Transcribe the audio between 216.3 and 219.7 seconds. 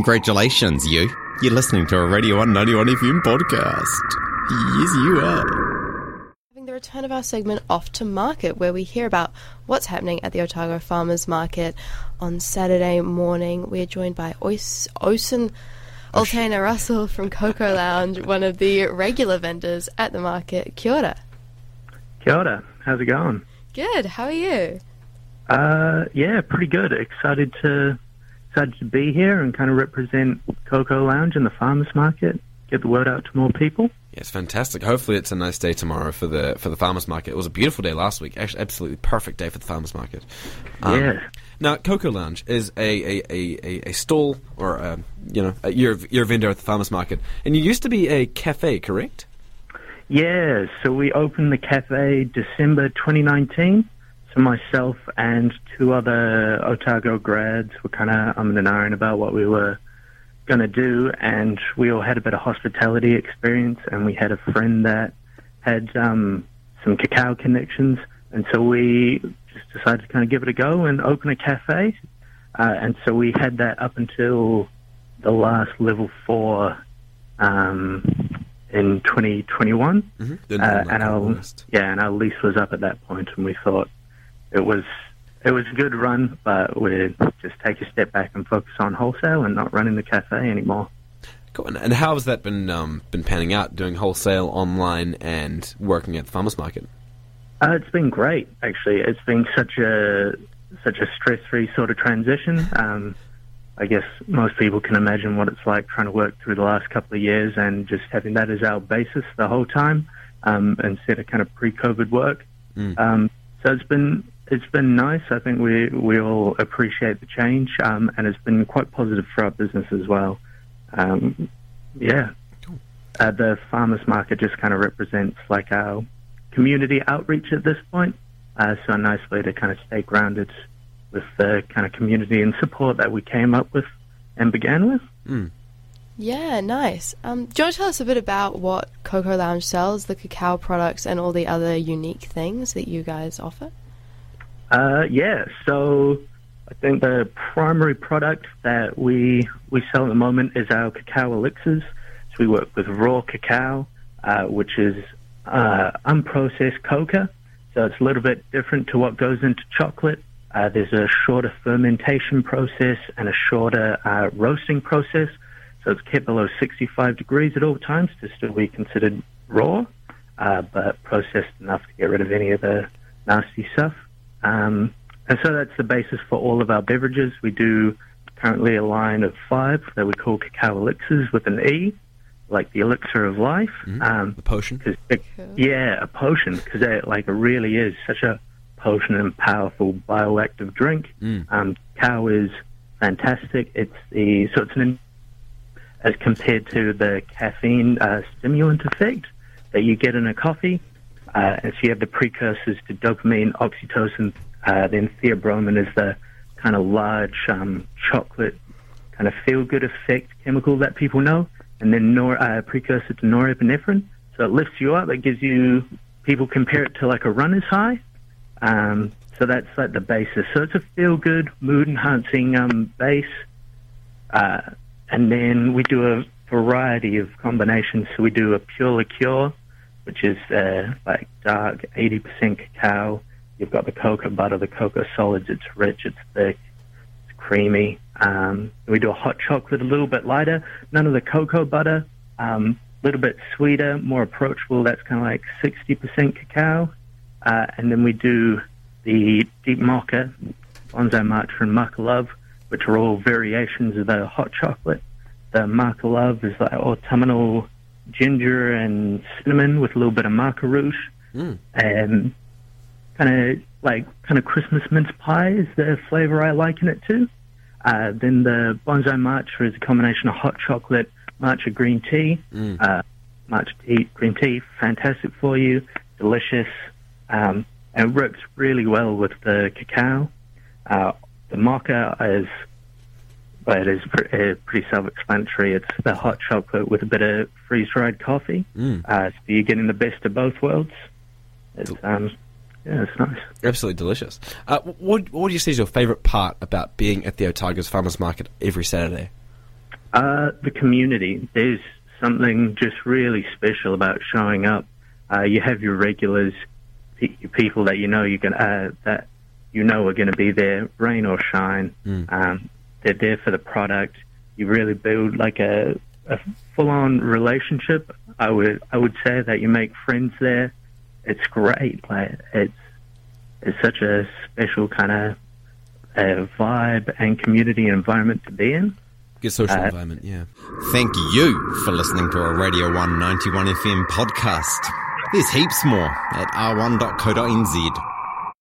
compare it to like a runner's high. Um, so that's